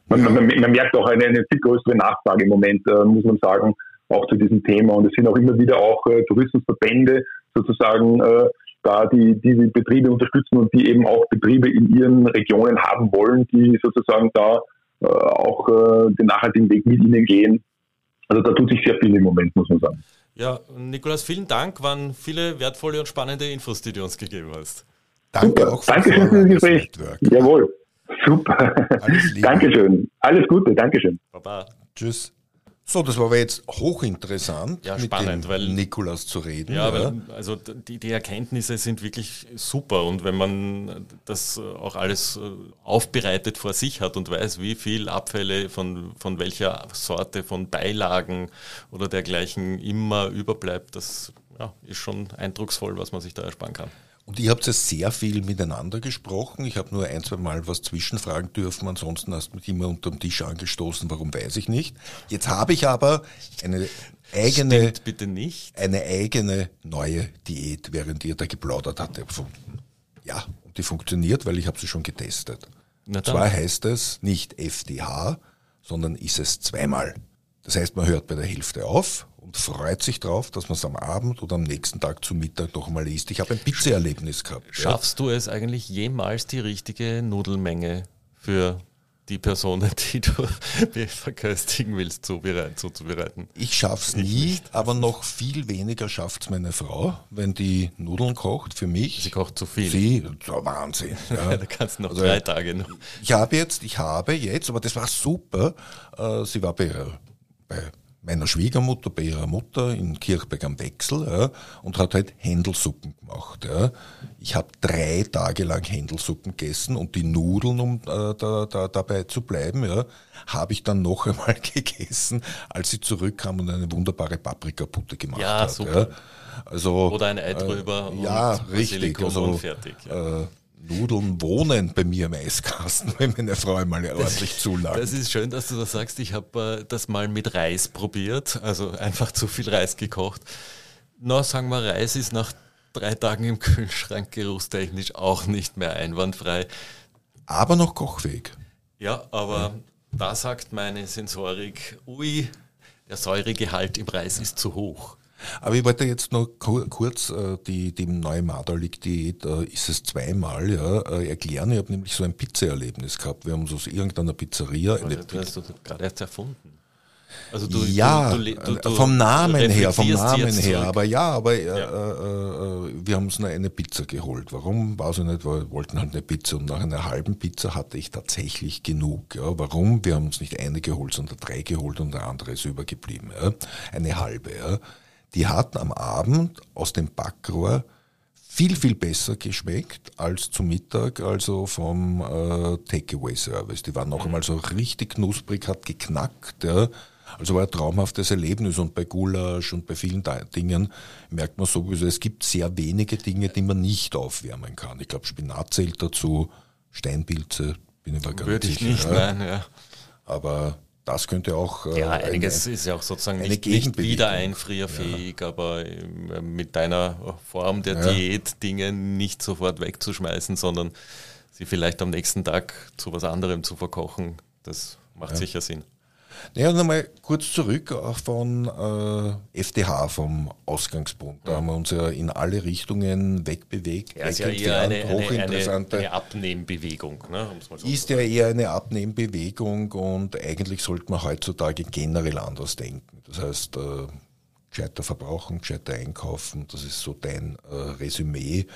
[0.06, 3.38] Man, man, man, merkt auch eine, eine viel größere Nachfrage im Moment, äh, muss man
[3.38, 3.74] sagen,
[4.08, 4.94] auch zu diesem Thema.
[4.94, 8.48] Und es sind auch immer wieder auch äh, Tourismusverbände sozusagen äh,
[8.82, 13.46] da, die diese Betriebe unterstützen und die eben auch Betriebe in ihren Regionen haben wollen,
[13.46, 14.58] die sozusagen da
[15.00, 17.64] äh, auch den nachhaltigen Weg mit ihnen gehen
[18.28, 20.04] also da tut sich sehr viel im Moment, muss man sagen.
[20.34, 21.82] Ja, Nikolas, vielen Dank.
[21.82, 24.86] Waren viele wertvolle und spannende Infos, die du uns gegeben hast.
[25.32, 25.72] Danke Super.
[25.72, 26.90] auch für Dankeschön für das Gespräch.
[27.20, 27.74] Jawohl.
[28.24, 28.74] Super.
[29.02, 30.10] Alles Dankeschön.
[30.20, 30.74] Alles Gute.
[30.74, 31.18] Dankeschön.
[31.32, 31.66] Baba.
[31.94, 32.32] Tschüss.
[32.86, 36.74] So, das war aber jetzt hochinteressant, ja, spannend, mit dem Nikolas zu reden.
[36.74, 36.92] Ja, ja.
[36.92, 42.40] Weil, also die, die Erkenntnisse sind wirklich super und wenn man das auch alles äh,
[42.82, 48.50] aufbereitet vor sich hat und weiß, wie viel Abfälle von, von welcher Sorte von Beilagen
[48.90, 53.90] oder dergleichen immer überbleibt, das ja, ist schon eindrucksvoll, was man sich da ersparen kann.
[54.26, 56.64] Und ihr habt ja sehr viel miteinander gesprochen.
[56.64, 58.88] Ich habe nur ein, zwei Mal was zwischenfragen dürfen.
[58.88, 61.10] Ansonsten hast du mich immer unter dem Tisch angestoßen.
[61.10, 61.94] Warum weiß ich nicht.
[62.28, 63.22] Jetzt habe ich aber
[63.62, 63.86] eine
[64.32, 65.78] eigene, bitte nicht.
[65.78, 69.80] eine eigene neue Diät, während ihr da geplaudert habt, erfunden.
[70.24, 72.66] Ja, und die funktioniert, weil ich habe sie schon getestet.
[73.06, 75.38] Und zwar heißt es nicht FDH,
[75.82, 77.14] sondern ist es zweimal.
[77.62, 80.84] Das heißt, man hört bei der Hälfte auf und freut sich drauf, dass man es
[80.84, 83.30] am Abend oder am nächsten Tag zum Mittag noch einmal isst.
[83.30, 84.66] Ich habe ein Pizza-Erlebnis gehabt.
[84.70, 85.24] Schaffst ja.
[85.26, 88.04] du es eigentlich jemals die richtige Nudelmenge
[88.34, 88.80] für
[89.28, 90.32] die Personen, die du
[91.06, 93.48] verköstigen willst, zuzubereiten?
[93.54, 98.86] Ich schaff's nie, aber noch viel weniger schafft's meine Frau, wenn die Nudeln kocht für
[98.86, 99.22] mich.
[99.22, 99.90] Sie kocht zu viel.
[99.90, 101.16] Sie, Wahnsinn.
[101.30, 101.56] Ja.
[101.56, 102.88] da kannst du noch also, drei Tage noch.
[103.22, 105.74] Ich habe jetzt, ich habe jetzt, aber das war super,
[106.16, 106.90] äh, sie war bei,
[107.66, 107.90] bei
[108.24, 111.50] meiner Schwiegermutter bei ihrer Mutter in Kirchberg am Wechsel ja,
[111.82, 113.64] und hat halt Händelsuppen gemacht.
[113.64, 113.92] Ja.
[114.40, 119.24] Ich habe drei Tage lang Händelsuppen gegessen und die Nudeln, um äh, da, da, dabei
[119.24, 120.04] zu bleiben, ja,
[120.46, 125.60] habe ich dann noch einmal gegessen, als sie zurückkam und eine wunderbare Paprikaputte gemacht ja,
[125.60, 125.70] hat.
[125.70, 126.08] Super.
[126.10, 126.16] Ja.
[126.66, 129.96] Also, Oder ein Ei drüber äh, ja, richtig, also, fertig.
[130.08, 130.42] Ja.
[130.42, 130.46] Äh,
[130.88, 134.98] Nudeln wohnen bei mir im Eiskasten, wenn meine Frau einmal ordentlich zulagt.
[134.98, 136.18] Das ist schön, dass du das sagst.
[136.18, 140.42] Ich habe äh, das mal mit Reis probiert, also einfach zu viel Reis gekocht.
[141.20, 142.52] Na, sagen wir, Reis ist nach
[142.92, 146.66] drei Tagen im Kühlschrank geruchstechnisch auch nicht mehr einwandfrei.
[147.46, 148.52] Aber noch kochfähig.
[148.98, 149.74] Ja, aber ja.
[150.12, 152.48] da sagt meine Sensorik, ui,
[153.08, 155.16] der Säuregehalt im Reis ist zu hoch.
[155.60, 160.70] Aber ich wollte jetzt noch kurz äh, die, die neue Maderlik-Diät, äh, ist es zweimal,
[160.70, 161.72] ja, äh, erklären.
[161.72, 163.44] Ich habe nämlich so ein Pizza-Erlebnis gehabt.
[163.44, 164.96] Wir haben so aus irgendeiner Pizzeria.
[164.96, 166.74] Eine du hast das gerade erst erfunden.
[167.52, 171.76] Also du, ja, du, du, vom Namen her, vom Namen her, aber ja, aber ja.
[171.76, 174.52] Äh, äh, wir haben uns eine Pizza geholt.
[174.52, 174.98] Warum?
[174.98, 177.98] Weiß ich nicht, weil wir wollten halt eine Pizza und nach einer halben Pizza hatte
[177.98, 179.34] ich tatsächlich genug.
[179.34, 179.58] Ja.
[179.58, 180.04] Warum?
[180.04, 183.32] Wir haben uns nicht eine geholt, sondern drei geholt und der andere ist übergeblieben.
[183.40, 183.52] Ja.
[183.92, 184.50] Eine halbe.
[184.56, 184.78] Ja
[185.34, 187.84] die hat am Abend aus dem Backrohr
[188.32, 193.82] viel, viel besser geschmeckt als zum Mittag, also vom äh, Takeaway-Service.
[193.82, 194.26] Die war noch mhm.
[194.26, 196.62] einmal so richtig knusprig, hat geknackt.
[196.62, 196.88] Ja.
[197.36, 200.22] Also war ein traumhaftes Erlebnis und bei Gulasch und bei vielen
[200.54, 200.92] Dingen
[201.30, 205.00] merkt man sowieso, es gibt sehr wenige Dinge, die man nicht aufwärmen kann.
[205.00, 206.48] Ich glaube, Spinat zählt dazu,
[206.92, 208.80] Steinpilze, bin ich mir ganz Würde sicher.
[208.82, 209.66] Würde ich nicht, nein, ja.
[210.26, 211.86] Aber das könnte auch.
[211.86, 215.48] Äh, ja, einiges eine, ist ja auch sozusagen nicht, nicht wieder einfrierfähig, ja.
[215.48, 215.84] aber
[216.40, 218.12] mit deiner Form der ja.
[218.12, 220.92] Diät Dinge nicht sofort wegzuschmeißen, sondern
[221.52, 225.36] sie vielleicht am nächsten Tag zu was anderem zu verkochen, das macht ja.
[225.38, 225.84] sicher Sinn.
[226.54, 227.94] Naja, nochmal kurz zurück
[228.24, 231.46] von äh, FDH, vom Ausgangspunkt.
[231.48, 234.16] Da haben wir uns ja in alle Richtungen wegbewegt.
[234.16, 237.24] Ja, ist ja eher eine, hochinteressante, eine, eine Abnehmbewegung.
[237.30, 243.22] Ne, so ist ja eher eine Abnehmbewegung und eigentlich sollte man heutzutage generell anders denken.
[243.26, 244.06] Das heißt, äh,
[244.70, 248.66] gescheiter verbrauchen, gescheiter einkaufen, das ist so dein äh, Resümee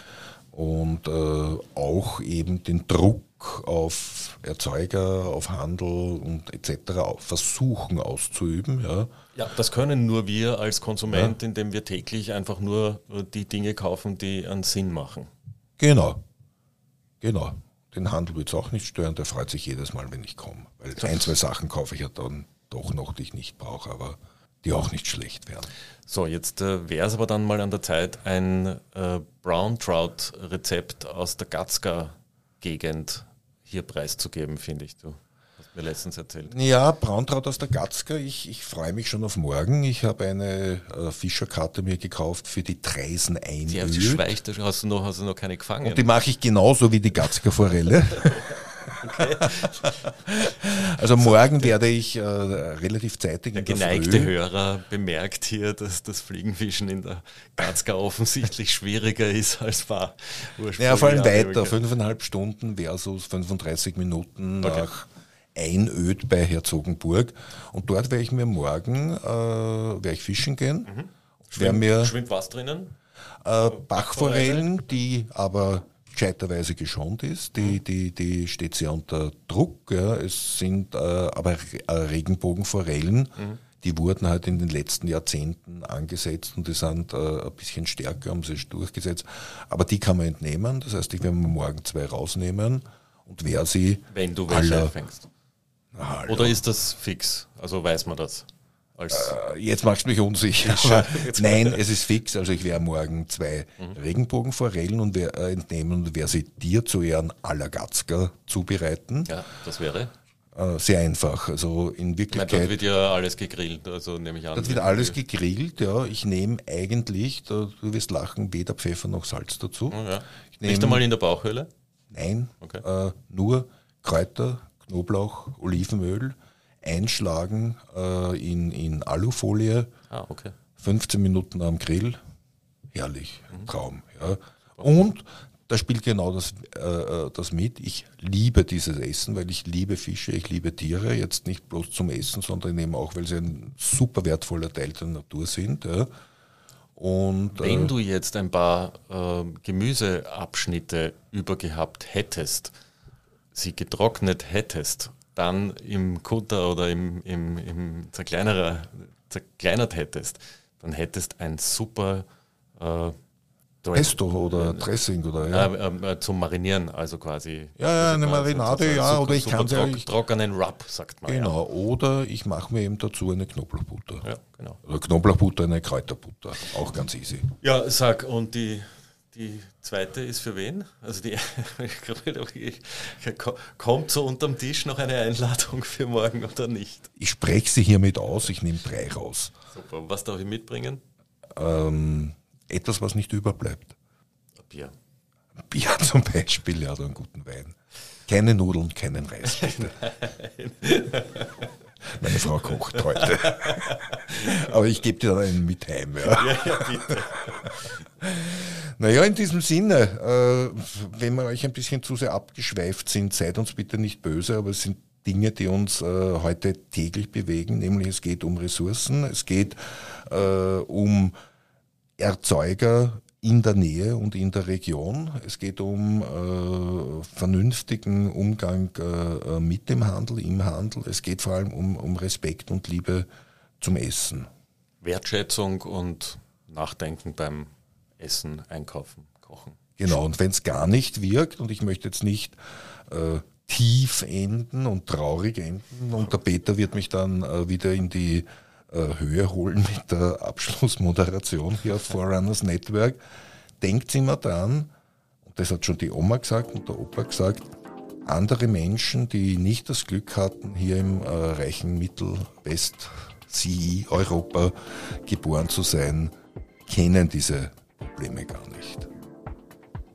[0.59, 6.95] und äh, auch eben den Druck auf Erzeuger, auf Handel und etc.
[7.19, 8.81] versuchen auszuüben.
[8.81, 9.07] Ja.
[9.37, 11.49] ja, das können nur wir als Konsument, ja.
[11.49, 13.01] indem wir täglich einfach nur
[13.35, 15.29] die Dinge kaufen, die einen Sinn machen.
[15.79, 16.25] Genau,
[17.21, 17.53] genau.
[17.95, 20.67] Den Handel wird es auch nicht stören, der freut sich jedes Mal, wenn ich komme.
[20.79, 24.19] Weil ein, zwei Sachen kaufe ich ja dann doch noch, die ich nicht brauche, aber
[24.69, 25.67] die auch nicht schlecht werden.
[26.07, 30.33] So, jetzt äh, wäre es aber dann mal an der Zeit, ein äh, Brown Trout
[30.51, 33.25] Rezept aus der Gatzka-Gegend
[33.63, 34.97] hier preiszugeben, finde ich.
[34.97, 35.15] Du
[35.59, 36.55] hast mir letztens erzählt.
[36.55, 38.17] Ja, Brauntraut aus der Gatzka.
[38.17, 39.85] Ich, ich freue mich schon auf morgen.
[39.85, 43.73] Ich habe eine äh, Fischerkarte mir gekauft für die Treisen Einöd.
[43.73, 45.89] Ja, die schweicht, hast du noch, hast du noch keine gefangen?
[45.89, 48.07] Und die mache ich genauso wie die Gatzka Forelle.
[49.19, 49.37] Okay.
[50.99, 56.89] Also morgen werde ich äh, relativ zeitig der geneigte Hörer bemerkt hier, dass das Fliegenfischen
[56.89, 57.23] in der
[57.57, 60.15] Gatzka offensichtlich schwieriger ist als war
[60.59, 60.79] ursprünglich.
[60.81, 64.81] Ja, vor allem weiter, fünfeinhalb Stunden versus 35 Minuten okay.
[64.81, 65.07] nach
[65.57, 67.33] Einöd bei Herzogenburg.
[67.73, 70.89] Und dort werde ich mir morgen äh, werde ich fischen gehen.
[70.95, 71.05] Mhm.
[71.49, 72.95] Schwimmt, mir, schwimmt was drinnen?
[73.45, 75.83] Äh, Bachforellen, die aber
[76.19, 77.57] gescheiterweise geschont ist.
[77.57, 77.85] Die, mhm.
[77.85, 79.91] die, die steht sehr unter Druck.
[79.91, 80.17] Ja.
[80.17, 81.57] Es sind äh, aber
[81.89, 83.59] Regenbogenforellen, mhm.
[83.85, 88.31] die wurden halt in den letzten Jahrzehnten angesetzt und die sind äh, ein bisschen stärker,
[88.31, 89.25] haben sich durchgesetzt.
[89.69, 90.81] Aber die kann man entnehmen.
[90.81, 92.83] Das heißt, ich werde mir morgen zwei rausnehmen
[93.25, 94.03] und wer sie.
[94.13, 95.29] Wenn du welche fängst.
[96.29, 97.49] Oder ist das fix?
[97.57, 98.45] Also weiß man das?
[98.99, 100.75] Äh, jetzt machst du mich unsicher.
[100.85, 101.07] Aber
[101.41, 102.37] nein, es ist fix.
[102.37, 104.03] Also ich werde morgen zwei mhm.
[104.03, 109.25] Regenbogenforellen und wer, äh, entnehmen und werde sie dir zu Ehren aller Gatzka zubereiten.
[109.29, 110.09] Ja, das wäre?
[110.57, 111.49] Äh, sehr einfach.
[111.49, 112.51] Also in Wirklichkeit.
[112.51, 114.57] Meine, dort wird ja alles gegrillt, also nehme ich an.
[114.57, 116.05] Das wird alles gegrillt, ja.
[116.07, 119.93] Ich nehme eigentlich, du wirst lachen, weder Pfeffer noch Salz dazu.
[119.95, 120.21] Oh ja.
[120.59, 121.69] Nehm, Nicht einmal in der Bauchhöhle?
[122.11, 122.79] Nein, okay.
[122.85, 123.69] äh, nur
[124.03, 126.35] Kräuter, Knoblauch, Olivenöl,
[126.83, 129.87] einschlagen äh, in, in Alufolie.
[130.11, 130.51] Ah, okay.
[130.77, 132.17] 15 Minuten am Grill.
[132.91, 133.67] Herrlich, mhm.
[133.67, 134.03] Traum.
[134.21, 134.37] Ja.
[134.77, 135.25] Und
[135.69, 137.79] da spielt genau das, äh, äh, das mit.
[137.81, 141.15] Ich liebe dieses Essen, weil ich liebe Fische, ich liebe Tiere.
[141.15, 145.09] Jetzt nicht bloß zum Essen, sondern eben auch, weil sie ein super wertvoller Teil der
[145.09, 145.85] Natur sind.
[145.85, 146.07] Ja.
[146.95, 152.73] Und, Wenn äh, du jetzt ein paar äh, Gemüseabschnitte übergehabt hättest,
[153.53, 158.83] sie getrocknet hättest dann im Kutter oder im, im, im zerkleinerer,
[159.29, 160.39] zerkleinert hättest,
[160.81, 162.25] dann hättest ein super
[162.81, 163.11] äh,
[163.83, 165.67] Pesto oder Dressing oder ja.
[165.67, 167.69] Äh, äh, zum Marinieren, also quasi.
[167.79, 171.31] Ja, ja, eine Marinade, ja, oder ich kann trock, ja, trockenen Rub, sagt man.
[171.31, 171.71] Genau, ja.
[171.71, 174.17] oder ich mache mir eben dazu eine Knoblauchbutter.
[174.27, 174.77] Ja, genau.
[174.89, 177.41] Oder Knoblauchbutter, eine Kräuterbutter, auch ganz easy.
[177.63, 178.83] Ja, sag, und die
[179.39, 180.85] die zweite ist für wen?
[181.01, 181.37] Also die
[183.79, 187.09] kommt so unterm Tisch noch eine Einladung für morgen oder nicht?
[187.15, 189.53] Ich spreche sie hiermit aus, ich nehme drei raus.
[189.73, 190.09] Super.
[190.09, 191.01] Was darf ich mitbringen?
[191.57, 192.35] Ähm,
[192.69, 193.97] etwas, was nicht überbleibt.
[194.69, 194.91] Bier.
[195.71, 197.75] Bier zum Beispiel, ja, oder einen guten Wein.
[198.29, 199.91] Keine Nudeln, keinen Reis, bitte.
[202.21, 203.39] Meine Frau kocht heute.
[204.73, 206.17] Aber ich gebe dir dann einen mit heim.
[206.17, 207.23] Ja, ja, ja bitte.
[209.01, 209.95] Naja, in diesem Sinne,
[210.75, 214.57] äh, wenn wir euch ein bisschen zu sehr abgeschweift sind, seid uns bitte nicht böse,
[214.57, 216.05] aber es sind Dinge, die uns äh,
[216.43, 219.77] heute täglich bewegen, nämlich es geht um Ressourcen, es geht
[220.33, 221.33] äh, um
[222.17, 225.31] Erzeuger in der Nähe und in der Region.
[225.47, 231.05] Es geht um äh, vernünftigen Umgang äh, mit dem Handel, im Handel.
[231.07, 233.27] Es geht vor allem um, um Respekt und Liebe
[233.81, 234.49] zum Essen.
[235.01, 237.67] Wertschätzung und Nachdenken beim
[238.19, 239.73] Essen, Einkaufen, Kochen.
[239.97, 242.55] Genau, und wenn es gar nicht wirkt, und ich möchte jetzt nicht
[243.11, 248.09] äh, tief enden und traurig enden, und der Peter wird mich dann äh, wieder in
[248.09, 248.45] die
[248.93, 253.15] äh, Höhe holen mit der Abschlussmoderation hier auf Forerunners Network,
[253.83, 254.91] denkt immer dran,
[255.45, 257.63] und das hat schon die Oma gesagt und der Opa gesagt,
[258.27, 263.11] andere Menschen, die nicht das Glück hatten, hier im äh, reichen Mittelwest
[263.49, 264.73] CI Europa
[265.27, 266.31] geboren zu sein,
[266.87, 269.09] kennen diese Probleme gar nicht.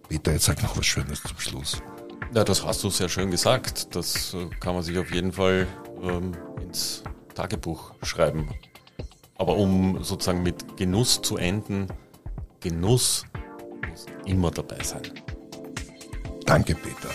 [0.08, 1.82] Peter, jetzt sag noch was Schönes zum Schluss.
[2.34, 3.96] Ja, das hast du sehr schön gesagt.
[3.96, 5.68] Das äh, kann man sich auf jeden Fall
[6.02, 7.04] ähm, ins
[7.34, 8.50] Tagebuch schreiben.
[9.36, 11.88] Aber um sozusagen mit Genuss zu enden,
[12.60, 13.26] Genuss
[13.90, 15.02] muss immer dabei sein.
[16.46, 17.10] Danke, Peter.